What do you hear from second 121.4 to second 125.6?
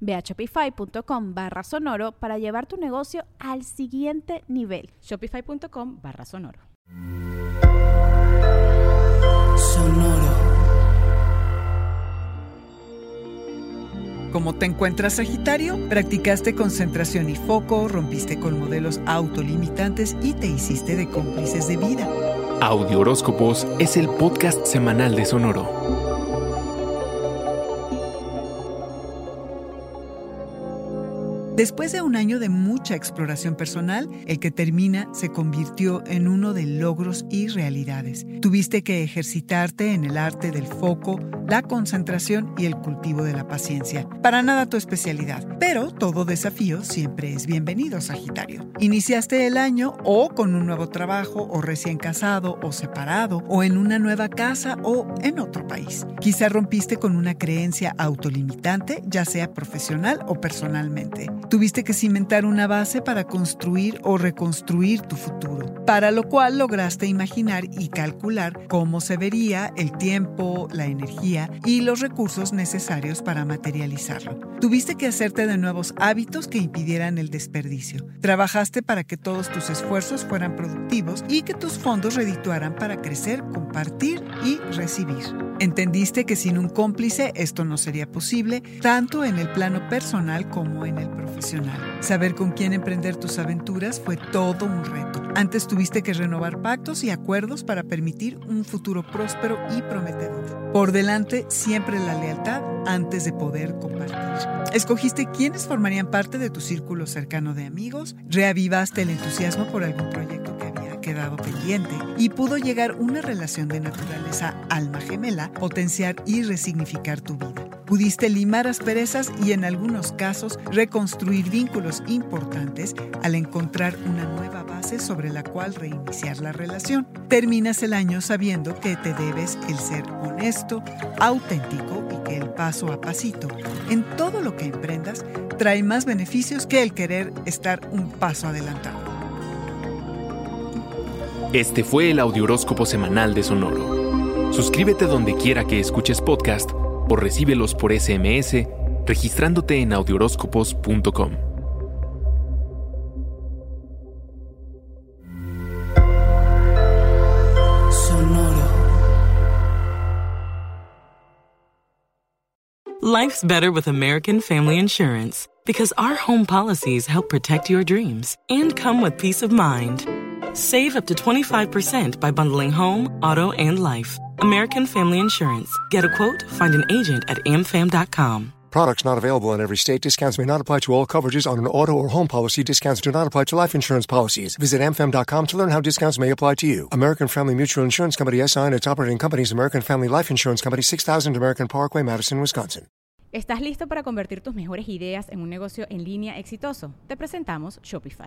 vínculos importantes al encontrar una nueva base sobre la